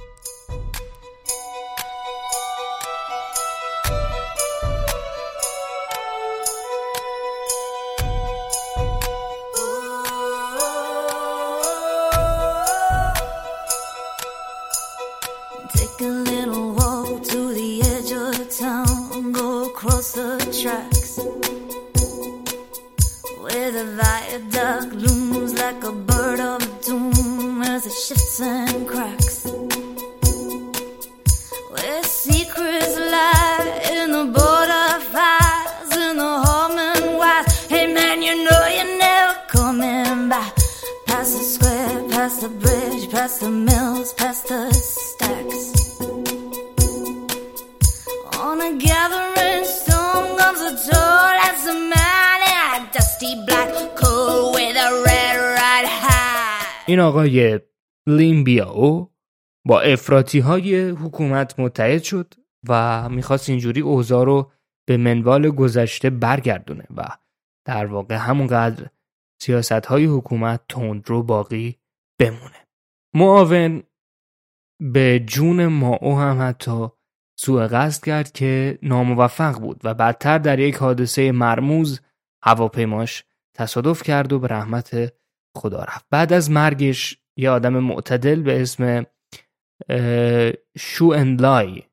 این 56.86 57.00
آقای 57.00 57.60
لیمبیاو 58.08 59.12
با 59.66 59.82
افراتی 59.82 60.40
های 60.40 60.90
حکومت 60.90 61.60
متحد 61.60 62.04
شد 62.04 62.34
و 62.70 63.10
می‌خواست 63.10 63.50
اینجوری 63.50 63.82
اوضاع 63.82 64.26
رو 64.26 64.52
به 64.88 64.98
منوال 64.98 65.50
گذشته 65.50 66.10
برگردونه 66.10 66.88
و 66.98 67.04
در 67.66 67.86
واقع 67.86 68.16
همونقدر 68.16 68.90
سیاست 69.44 69.86
های 69.86 70.06
حکومت 70.06 70.62
تند 70.70 71.10
رو 71.10 71.24
باقی 71.24 71.80
بمونه. 72.20 72.68
معاون 73.16 73.84
به 74.80 75.20
جون 75.20 75.68
ماو 75.68 76.20
هم 76.20 76.48
حتی 76.50 76.88
سوء 77.40 77.68
قصد 77.68 78.04
کرد 78.04 78.32
که 78.32 78.80
ناموفق 78.82 79.60
بود 79.60 79.82
و 79.84 79.94
بعدتر 79.94 80.38
در 80.38 80.60
یک 80.60 80.76
حادثه 80.76 81.32
مرموز 81.32 82.02
هواپیماش 82.44 83.24
تصادف 83.58 84.04
کرد 84.04 84.34
و 84.34 84.40
به 84.40 84.48
رحمت 84.48 85.14
خدا 85.58 85.84
رفت. 85.84 86.06
بعد 86.10 86.34
از 86.34 86.52
مرگش 86.52 87.18
یه 87.38 87.50
آدم 87.50 87.80
معتدل 87.80 88.42
به 88.42 88.62
اسم 88.62 89.06
شو 90.78 91.06
انلای 91.06 91.84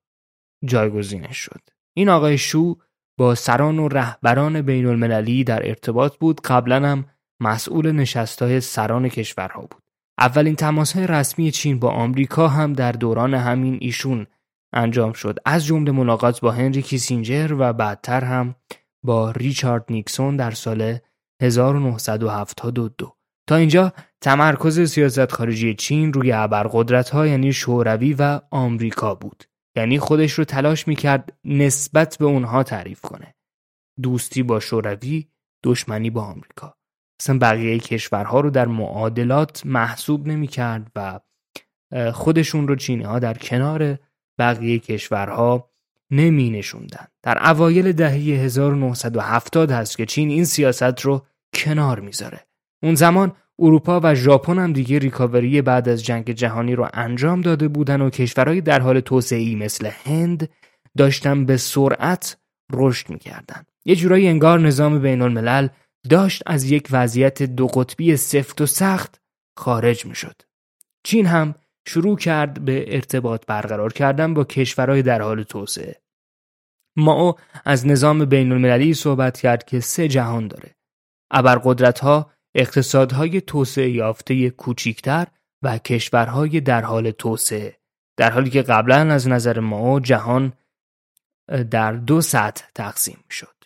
جایگزینش 0.65 1.37
شد. 1.37 1.61
این 1.97 2.09
آقای 2.09 2.39
شو 2.39 2.77
با 3.19 3.35
سران 3.35 3.79
و 3.79 3.89
رهبران 3.89 4.63
بین 4.63 4.87
المللی 4.87 5.45
در 5.45 5.69
ارتباط 5.69 6.17
بود. 6.17 6.41
قبلا 6.41 6.89
هم 6.89 7.05
مسئول 7.41 7.93
نشستهای 7.93 8.61
سران 8.61 9.09
کشورها 9.09 9.61
بود. 9.61 9.83
اولین 10.19 10.57
تماس 10.57 10.97
رسمی 10.97 11.51
چین 11.51 11.79
با 11.79 11.91
آمریکا 11.91 12.49
هم 12.49 12.73
در 12.73 12.93
دوران 12.93 13.35
همین 13.35 13.79
ایشون 13.81 14.27
انجام 14.73 15.13
شد. 15.13 15.39
از 15.45 15.67
جمله 15.67 15.93
ملاقات 15.93 16.41
با 16.41 16.53
هنری 16.53 16.83
کیسینجر 16.83 17.53
و 17.59 17.73
بعدتر 17.73 18.25
هم 18.25 18.55
با 19.05 19.31
ریچارد 19.31 19.85
نیکسون 19.91 20.37
در 20.37 20.51
سال 20.51 20.99
1972 21.43 23.17
تا 23.49 23.57
اینجا 23.57 23.93
تمرکز 24.21 24.91
سیاست 24.91 25.33
خارجی 25.33 25.75
چین 25.75 26.13
روی 26.13 26.33
ابرقدرت 26.33 27.11
ها 27.11 27.27
یعنی 27.27 27.53
شوروی 27.53 28.15
و 28.15 28.41
آمریکا 28.51 29.15
بود. 29.15 29.45
یعنی 29.77 29.99
خودش 29.99 30.33
رو 30.33 30.45
تلاش 30.45 30.89
می‌کرد 30.89 31.39
نسبت 31.45 32.17
به 32.19 32.25
اونها 32.25 32.63
تعریف 32.63 33.01
کنه. 33.01 33.35
دوستی 34.03 34.43
با 34.43 34.61
شوروی 34.61 35.29
دشمنی 35.65 36.11
با 36.11 36.23
آمریکا. 36.23 36.80
اصلا 37.21 37.39
بقیه 37.39 37.79
کشورها 37.79 38.41
رو 38.41 38.51
در 38.51 38.67
معادلات 38.67 39.63
محسوب 39.65 40.27
نمی‌کرد 40.27 40.91
و 40.97 41.21
خودشون 42.13 42.69
رو 42.69 42.77
چینی 42.77 43.05
ها 43.05 43.19
در 43.19 43.35
کنار 43.35 43.99
بقیه 44.39 44.79
کشورها 44.79 45.71
نمی 46.11 46.51
نشوندن. 46.51 47.07
در 47.23 47.51
اوایل 47.51 47.93
دهه 47.93 48.13
1970 48.13 49.71
هست 49.71 49.97
که 49.97 50.07
چین 50.07 50.31
این 50.31 50.45
سیاست 50.45 51.01
رو 51.01 51.27
کنار 51.55 52.01
می‌ذاره. 52.01 52.41
اون 52.83 52.95
زمان 52.95 53.33
اروپا 53.59 54.01
و 54.03 54.15
ژاپن 54.15 54.59
هم 54.59 54.73
دیگه 54.73 54.99
ریکاوری 54.99 55.63
بعد 55.63 55.89
از 55.89 56.05
جنگ 56.05 56.31
جهانی 56.31 56.75
رو 56.75 56.89
انجام 56.93 57.41
داده 57.41 57.69
بودن 57.69 58.01
و 58.01 58.11
کشورهای 58.11 58.61
در 58.61 58.81
حال 58.81 59.01
توسعه 59.01 59.55
مثل 59.55 59.91
هند 60.05 60.49
داشتن 60.99 61.45
به 61.45 61.57
سرعت 61.57 62.37
رشد 62.73 63.11
می‌کردن. 63.11 63.63
یه 63.85 63.97
جورایی 63.97 64.29
انگار 64.29 64.61
نظام 64.61 64.99
بین 64.99 65.23
الملل 65.23 65.69
داشت 66.09 66.43
از 66.47 66.65
یک 66.65 66.89
وضعیت 66.91 67.43
دو 67.43 67.67
قطبی 67.67 68.17
سفت 68.17 68.61
و 68.61 68.67
سخت 68.67 69.21
خارج 69.57 70.07
می‌شد. 70.07 70.43
چین 71.05 71.27
هم 71.27 71.55
شروع 71.87 72.19
کرد 72.19 72.65
به 72.65 72.95
ارتباط 72.95 73.47
برقرار 73.47 73.93
کردن 73.93 74.35
با 74.35 74.45
کشورهای 74.45 75.03
در 75.03 75.23
حال 75.23 75.43
توسعه. 75.43 76.01
ما 76.97 77.37
از 77.65 77.87
نظام 77.87 78.25
بین 78.25 78.53
المللی 78.53 78.95
صحبت 78.95 79.41
کرد 79.41 79.65
که 79.65 79.81
سه 79.81 80.09
جهان 80.09 80.49
داره. 80.49 80.75
ابرقدرت 81.31 81.99
ها 81.99 82.31
اقتصادهای 82.55 83.41
توسعه 83.41 83.91
یافته 83.91 84.51
کوچیکتر 84.51 85.27
و 85.63 85.79
کشورهای 85.79 86.61
در 86.61 86.83
حال 86.83 87.11
توسعه 87.11 87.77
در 88.17 88.31
حالی 88.31 88.51
که 88.51 88.63
قبلا 88.63 89.15
از 89.15 89.29
نظر 89.29 89.61
ما 89.61 90.01
جهان 90.01 90.53
در 91.71 91.93
دو 91.93 92.21
سطح 92.21 92.65
تقسیم 92.75 93.25
شد 93.31 93.60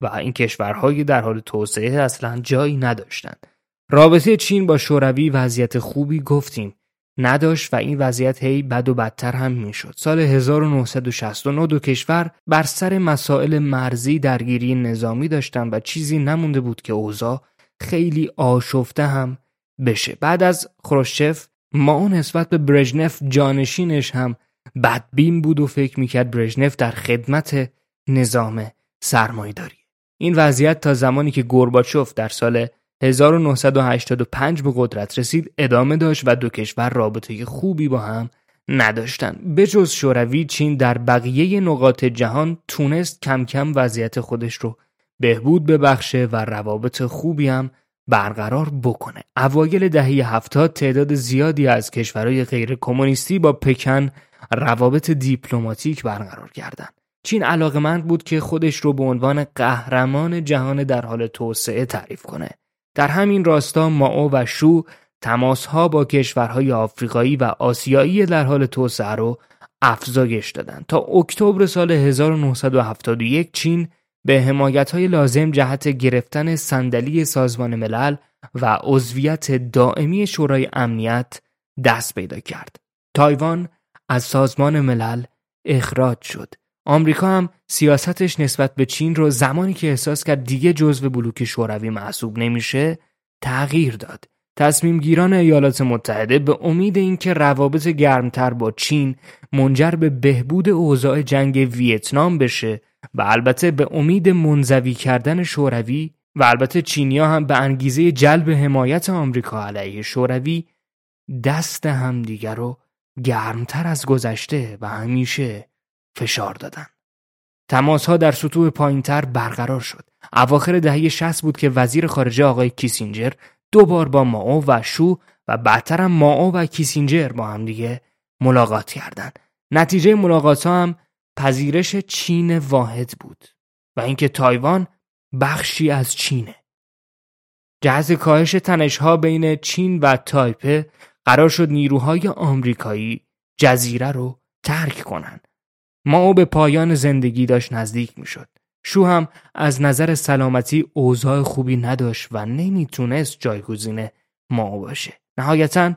و 0.00 0.06
این 0.06 0.32
کشورهای 0.32 1.04
در 1.04 1.20
حال 1.20 1.40
توسعه 1.40 2.00
اصلا 2.00 2.38
جایی 2.38 2.76
نداشتند. 2.76 3.46
رابطه 3.90 4.36
چین 4.36 4.66
با 4.66 4.78
شوروی 4.78 5.30
وضعیت 5.30 5.78
خوبی 5.78 6.20
گفتیم. 6.20 6.74
نداشت 7.18 7.74
و 7.74 7.76
این 7.76 7.98
وضعیت 7.98 8.44
هی 8.44 8.62
بد 8.62 8.88
و 8.88 8.94
بدتر 8.94 9.32
هم 9.32 9.52
می‌شد. 9.52 9.94
سال 9.96 10.18
1969 10.18 11.66
دو 11.66 11.78
کشور 11.78 12.30
بر 12.46 12.62
سر 12.62 12.98
مسائل 12.98 13.58
مرزی 13.58 14.18
درگیری 14.18 14.74
نظامی 14.74 15.28
داشتند 15.28 15.74
و 15.74 15.80
چیزی 15.80 16.18
نمونده 16.18 16.60
بود 16.60 16.82
که 16.82 16.92
اوضاع 16.92 17.42
خیلی 17.80 18.30
آشفته 18.36 19.06
هم 19.06 19.38
بشه. 19.86 20.16
بعد 20.20 20.42
از 20.42 20.68
خروشچف 20.84 21.46
ما 21.72 22.08
نسبت 22.08 22.48
به 22.48 22.58
برژنف 22.58 23.22
جانشینش 23.28 24.10
هم 24.10 24.36
بدبین 24.82 25.42
بود 25.42 25.60
و 25.60 25.66
فکر 25.66 26.00
می‌کرد 26.00 26.30
برژنف 26.30 26.76
در 26.76 26.90
خدمت 26.90 27.72
نظام 28.08 28.70
سرمایداری 29.02 29.85
این 30.18 30.34
وضعیت 30.34 30.80
تا 30.80 30.94
زمانی 30.94 31.30
که 31.30 31.42
گورباچوف 31.42 32.14
در 32.14 32.28
سال 32.28 32.66
1985 33.02 34.62
به 34.62 34.72
قدرت 34.76 35.18
رسید 35.18 35.52
ادامه 35.58 35.96
داشت 35.96 36.22
و 36.26 36.36
دو 36.36 36.48
کشور 36.48 36.90
رابطه 36.90 37.44
خوبی 37.44 37.88
با 37.88 37.98
هم 37.98 38.30
نداشتند. 38.68 39.54
به 39.54 39.66
جز 39.66 39.90
شوروی 39.90 40.44
چین 40.44 40.76
در 40.76 40.98
بقیه 40.98 41.60
نقاط 41.60 42.04
جهان 42.04 42.58
تونست 42.68 43.22
کم 43.22 43.44
کم 43.44 43.72
وضعیت 43.74 44.20
خودش 44.20 44.54
رو 44.54 44.76
بهبود 45.20 45.66
ببخشه 45.66 46.28
و 46.32 46.44
روابط 46.44 47.02
خوبی 47.02 47.48
هم 47.48 47.70
برقرار 48.08 48.70
بکنه. 48.82 49.22
اوایل 49.36 49.88
دهه 49.88 50.34
هفتاد 50.34 50.72
تعداد 50.72 51.14
زیادی 51.14 51.66
از 51.66 51.90
کشورهای 51.90 52.44
غیر 52.44 52.78
کمونیستی 52.80 53.38
با 53.38 53.52
پکن 53.52 54.10
روابط 54.52 55.10
دیپلماتیک 55.10 56.02
برقرار 56.02 56.50
کردند. 56.50 56.95
چین 57.26 57.42
علاقمند 57.42 58.06
بود 58.06 58.22
که 58.22 58.40
خودش 58.40 58.76
رو 58.76 58.92
به 58.92 59.04
عنوان 59.04 59.46
قهرمان 59.54 60.44
جهان 60.44 60.84
در 60.84 61.06
حال 61.06 61.26
توسعه 61.26 61.84
تعریف 61.84 62.22
کنه. 62.22 62.50
در 62.94 63.08
همین 63.08 63.44
راستا 63.44 63.88
ماو 63.88 64.30
و 64.32 64.46
شو 64.46 64.82
تماسها 65.20 65.88
با 65.88 66.04
کشورهای 66.04 66.72
آفریقایی 66.72 67.36
و 67.36 67.44
آسیایی 67.44 68.26
در 68.26 68.44
حال 68.44 68.66
توسعه 68.66 69.14
رو 69.14 69.38
افزایش 69.82 70.50
دادند 70.50 70.84
تا 70.88 70.98
اکتبر 70.98 71.66
سال 71.66 71.90
1971 71.90 73.52
چین 73.52 73.88
به 74.26 74.42
حمایت 74.42 74.90
های 74.90 75.08
لازم 75.08 75.50
جهت 75.50 75.88
گرفتن 75.88 76.56
صندلی 76.56 77.24
سازمان 77.24 77.74
ملل 77.74 78.16
و 78.54 78.78
عضویت 78.82 79.52
دائمی 79.72 80.26
شورای 80.26 80.68
امنیت 80.72 81.40
دست 81.84 82.14
پیدا 82.14 82.40
کرد. 82.40 82.76
تایوان 83.14 83.68
از 84.08 84.24
سازمان 84.24 84.80
ملل 84.80 85.22
اخراج 85.64 86.22
شد. 86.22 86.54
آمریکا 86.86 87.26
هم 87.26 87.48
سیاستش 87.68 88.40
نسبت 88.40 88.74
به 88.74 88.86
چین 88.86 89.14
رو 89.14 89.30
زمانی 89.30 89.74
که 89.74 89.88
احساس 89.88 90.24
کرد 90.24 90.44
دیگه 90.44 90.72
جزو 90.72 91.10
بلوک 91.10 91.44
شوروی 91.44 91.90
محسوب 91.90 92.38
نمیشه 92.38 92.98
تغییر 93.42 93.96
داد. 93.96 94.24
تصمیم 94.58 95.00
گیران 95.00 95.32
ایالات 95.32 95.80
متحده 95.80 96.38
به 96.38 96.58
امید 96.60 96.98
اینکه 96.98 97.32
روابط 97.32 97.88
گرمتر 97.88 98.50
با 98.50 98.70
چین 98.70 99.16
منجر 99.52 99.90
به 99.90 100.10
بهبود 100.10 100.68
اوضاع 100.68 101.22
جنگ 101.22 101.68
ویتنام 101.72 102.38
بشه 102.38 102.80
و 103.14 103.22
البته 103.22 103.70
به 103.70 103.88
امید 103.90 104.28
منزوی 104.28 104.94
کردن 104.94 105.42
شوروی 105.42 106.10
و 106.36 106.44
البته 106.44 106.82
چینیا 106.82 107.28
هم 107.28 107.44
به 107.46 107.56
انگیزه 107.56 108.12
جلب 108.12 108.50
حمایت 108.50 109.10
آمریکا 109.10 109.66
علیه 109.66 110.02
شوروی 110.02 110.64
دست 111.44 111.86
همدیگر 111.86 112.54
رو 112.54 112.78
گرمتر 113.24 113.86
از 113.86 114.06
گذشته 114.06 114.78
و 114.80 114.88
همیشه 114.88 115.68
فشار 116.16 116.54
دادن. 116.54 116.86
تماس 117.70 118.06
ها 118.06 118.16
در 118.16 118.32
سطوح 118.32 118.70
پایینتر 118.70 119.24
برقرار 119.24 119.80
شد. 119.80 120.04
اواخر 120.32 120.78
دهه 120.78 121.08
60 121.08 121.42
بود 121.42 121.56
که 121.56 121.70
وزیر 121.70 122.06
خارجه 122.06 122.44
آقای 122.44 122.70
کیسینجر 122.70 123.32
دو 123.72 123.86
بار 123.86 124.08
با 124.08 124.24
ماو 124.24 124.64
و 124.66 124.82
شو 124.82 125.18
و 125.48 125.56
بعدترم 125.56 126.10
ماو 126.10 126.54
و 126.54 126.66
کیسینجر 126.66 127.28
با 127.28 127.46
هم 127.46 127.64
دیگه 127.64 128.00
ملاقات 128.40 128.92
کردند. 128.92 129.38
نتیجه 129.70 130.14
ملاقات 130.14 130.66
ها 130.66 130.82
هم 130.82 130.96
پذیرش 131.38 131.96
چین 131.96 132.58
واحد 132.58 133.12
بود 133.20 133.44
و 133.96 134.00
اینکه 134.00 134.28
تایوان 134.28 134.86
بخشی 135.40 135.90
از 135.90 136.14
چینه. 136.14 136.54
جهز 137.82 138.12
کاهش 138.12 138.52
تنشها 138.52 139.16
بین 139.16 139.56
چین 139.56 139.98
و 139.98 140.16
تایپه 140.16 140.90
قرار 141.24 141.48
شد 141.48 141.70
نیروهای 141.70 142.28
آمریکایی 142.28 143.26
جزیره 143.58 144.12
رو 144.12 144.40
ترک 144.64 145.02
کنند. 145.02 145.48
ما 146.06 146.32
به 146.32 146.44
پایان 146.44 146.94
زندگی 146.94 147.46
داشت 147.46 147.72
نزدیک 147.72 148.18
می‌شد. 148.18 148.48
شو 148.84 149.04
هم 149.04 149.28
از 149.54 149.82
نظر 149.82 150.14
سلامتی 150.14 150.84
اوضاع 150.92 151.42
خوبی 151.42 151.76
نداشت 151.76 152.28
و 152.32 152.46
نمی‌تونست 152.46 153.36
جایگزین 153.40 154.08
ما 154.50 154.78
باشه. 154.78 155.14
نهایتا 155.38 155.94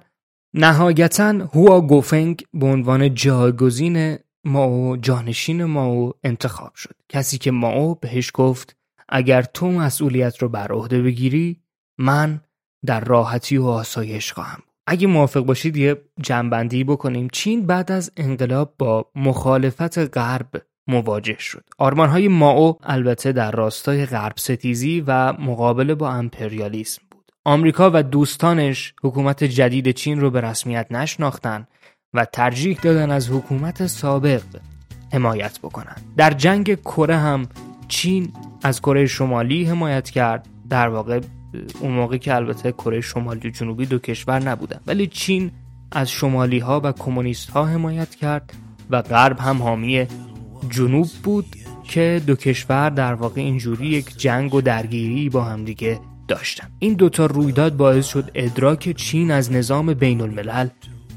نهایتا 0.54 1.28
هوا 1.28 1.82
گوفنگ 1.82 2.43
به 2.54 2.65
عنوان 2.65 3.13
جایگزین 3.13 4.17
ماو 4.43 4.98
جانشین 4.98 5.63
ماو 5.63 6.13
انتخاب 6.24 6.76
شد. 6.76 6.95
کسی 7.10 7.38
که 7.38 7.52
ماو 7.52 7.95
بهش 7.95 8.32
گفت 8.34 8.76
اگر 9.10 9.41
تو 9.41 9.72
مسئولیت 9.72 10.38
رو 10.38 10.50
بر 10.50 10.72
عهده 10.72 11.02
بگیری 11.02 11.62
من 11.98 12.41
در 12.86 13.00
راحتی 13.00 13.58
و 13.58 13.65
آسایش 13.65 14.34
خواهم 14.34 14.63
اگه 14.89 15.08
موافق 15.08 15.39
باشید 15.39 15.78
یه 15.78 16.02
جنبندی 16.21 16.84
بکنیم. 16.84 17.28
چین 17.32 17.65
بعد 17.65 17.91
از 17.91 18.12
انقلاب 18.17 18.73
با 18.78 19.06
مخالفت 19.15 20.17
غرب 20.17 20.47
مواجه 20.88 21.36
شد. 21.39 21.63
آرمانهای 21.78 22.28
ماو 22.28 22.78
البته 22.84 23.32
در 23.32 23.52
راستای 23.52 24.06
غرب 24.06 24.34
ستیزی 24.38 25.04
و 25.08 25.34
مقابله 25.34 25.95
با 25.95 26.12
امپریالیسم 26.12 27.02
بود. 27.12 27.32
آمریکا 27.45 27.91
و 27.93 28.04
دوستانش 28.04 28.93
حکومت 29.04 29.43
جدید 29.43 29.91
چین 29.91 30.21
رو 30.21 30.32
به 30.32 30.41
رسمیت 30.41 30.88
نشناختن 30.91 31.67
و 32.13 32.25
ترجیح 32.25 32.80
دادن 32.82 33.12
از 33.12 33.30
حکومت 33.32 33.88
سابق 33.88 34.41
حمایت 35.13 35.60
بکنن. 35.60 35.95
در 36.17 36.32
جنگ 36.32 36.75
کره 36.82 37.17
هم 37.17 37.45
چین 37.88 38.34
از 38.63 38.82
کره 38.82 39.06
شمالی 39.06 39.65
حمایت 39.65 40.10
کرد. 40.10 40.47
در 40.69 40.88
واقع 40.88 41.19
اون 41.80 41.92
موقع 41.92 42.18
که 42.18 42.36
البته 42.36 42.72
کره 42.72 43.02
شمالی 43.02 43.48
و 43.48 43.52
جنوبی 43.52 43.86
دو 43.86 44.00
کشور 44.00 44.44
نبودن. 44.44 44.80
ولی 44.88 45.08
چین 45.08 45.52
از 45.92 46.12
شمالی 46.12 46.60
ها 46.60 46.82
و 46.84 46.92
کمونیست 46.92 47.50
ها 47.50 47.66
حمایت 47.66 48.16
کرد 48.16 48.54
و 48.90 49.02
غرب 49.02 49.40
هم 49.40 49.62
حامی 49.62 50.08
جنوب 50.70 51.08
بود 51.24 51.46
که 51.84 52.22
دو 52.28 52.36
کشور 52.36 52.90
در 52.90 53.14
واقع 53.14 53.42
اینجوری 53.42 53.88
یک 53.88 54.18
جنگ 54.18 54.54
و 54.54 54.62
درگیری 54.62 55.30
با 55.30 55.44
همدیگه 55.44 56.00
داشتن. 56.28 56.68
این 56.80 56.94
دوتا 56.94 57.26
رویداد 57.26 57.78
باعث 57.78 58.08
شد 58.08 58.32
ادراک 58.36 58.96
چین 58.96 59.32
از 59.32 59.52
نظام 59.52 59.94
بین 59.94 60.22
الملل 60.22 60.68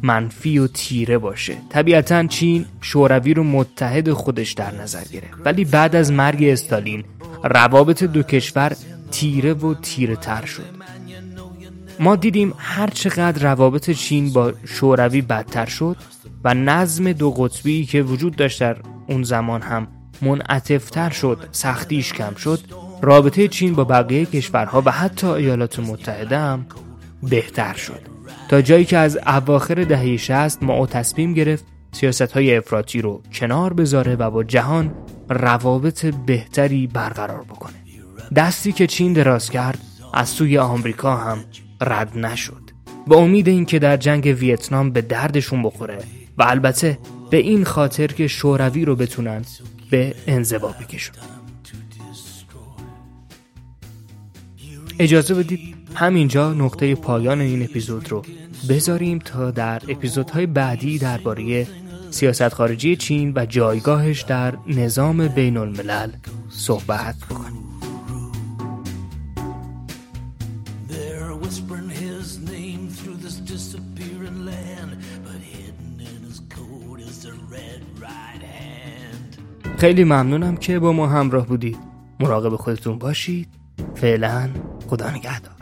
منفی 0.02 0.58
و 0.58 0.66
تیره 0.66 1.18
باشه. 1.18 1.56
طبیعتا 1.68 2.26
چین 2.26 2.66
شوروی 2.80 3.34
رو 3.34 3.44
متحد 3.44 4.12
خودش 4.12 4.52
در 4.52 4.74
نظر 4.74 5.04
گرفت. 5.12 5.38
ولی 5.44 5.64
بعد 5.64 5.96
از 5.96 6.12
مرگ 6.12 6.44
استالین 6.44 7.04
روابط 7.44 8.04
دو 8.04 8.22
کشور 8.22 8.76
تیره 9.12 9.54
و 9.54 9.74
تیره 9.74 10.16
تر 10.16 10.44
شد. 10.44 10.64
ما 12.00 12.16
دیدیم 12.16 12.54
هر 12.58 12.86
چقدر 12.86 13.42
روابط 13.42 13.90
چین 13.90 14.32
با 14.32 14.52
شوروی 14.64 15.20
بدتر 15.20 15.66
شد 15.66 15.96
و 16.44 16.54
نظم 16.54 17.12
دو 17.12 17.30
قطبی 17.30 17.84
که 17.84 18.02
وجود 18.02 18.36
داشت 18.36 18.60
در 18.60 18.76
اون 19.08 19.22
زمان 19.22 19.62
هم 19.62 19.88
منعطفتر 20.22 21.10
شد 21.10 21.48
سختیش 21.52 22.12
کم 22.12 22.34
شد 22.34 22.60
رابطه 23.02 23.48
چین 23.48 23.74
با 23.74 23.84
بقیه 23.84 24.24
کشورها 24.24 24.82
و 24.86 24.90
حتی 24.90 25.26
ایالات 25.26 25.78
متحده 25.78 26.38
هم 26.38 26.66
بهتر 27.22 27.74
شد. 27.74 28.00
تا 28.48 28.62
جایی 28.62 28.84
که 28.84 28.98
از 28.98 29.18
اواخر 29.26 29.74
دهه 29.74 30.16
60 30.16 30.62
ما 30.62 30.86
تصمیم 30.86 31.34
گرفت 31.34 31.64
سیاست 31.92 32.32
های 32.32 32.56
افراطی 32.56 33.00
رو 33.00 33.22
کنار 33.32 33.72
بذاره 33.72 34.16
و 34.16 34.30
با 34.30 34.44
جهان 34.44 34.94
روابط 35.28 36.06
بهتری 36.06 36.86
برقرار 36.86 37.42
بکنه. 37.42 37.81
دستی 38.36 38.72
که 38.72 38.86
چین 38.86 39.12
دراز 39.12 39.50
کرد 39.50 39.78
از 40.14 40.28
سوی 40.28 40.58
آمریکا 40.58 41.16
هم 41.16 41.38
رد 41.80 42.18
نشد. 42.18 42.62
به 43.08 43.16
امید 43.16 43.48
اینکه 43.48 43.78
در 43.78 43.96
جنگ 43.96 44.36
ویتنام 44.38 44.90
به 44.90 45.00
دردشون 45.00 45.62
بخوره 45.62 45.98
و 46.38 46.42
البته 46.42 46.98
به 47.30 47.36
این 47.36 47.64
خاطر 47.64 48.06
که 48.06 48.28
شوروی 48.28 48.84
رو 48.84 48.96
بتونن 48.96 49.44
به 49.90 50.14
انزوا 50.26 50.68
بکشون 50.68 51.14
اجازه 54.98 55.34
بدید 55.34 55.74
همینجا 55.94 56.52
نقطه 56.52 56.94
پایان 56.94 57.40
این 57.40 57.62
اپیزود 57.62 58.12
رو 58.12 58.22
بذاریم 58.68 59.18
تا 59.18 59.50
در 59.50 59.82
اپیزودهای 59.88 60.46
بعدی 60.46 60.98
درباره 60.98 61.66
سیاست 62.10 62.48
خارجی 62.48 62.96
چین 62.96 63.32
و 63.36 63.46
جایگاهش 63.46 64.22
در 64.22 64.54
نظام 64.66 65.28
بین 65.28 65.56
الملل 65.56 66.10
صحبت 66.50 67.14
بکنیم. 67.30 67.61
خیلی 79.82 80.04
ممنونم 80.04 80.56
که 80.56 80.78
با 80.78 80.92
ما 80.92 81.06
همراه 81.06 81.46
بودید. 81.46 81.78
مراقب 82.20 82.56
خودتون 82.56 82.98
باشید. 82.98 83.48
فعلا 83.94 84.48
خدا 84.88 85.10
نگهدار. 85.10 85.61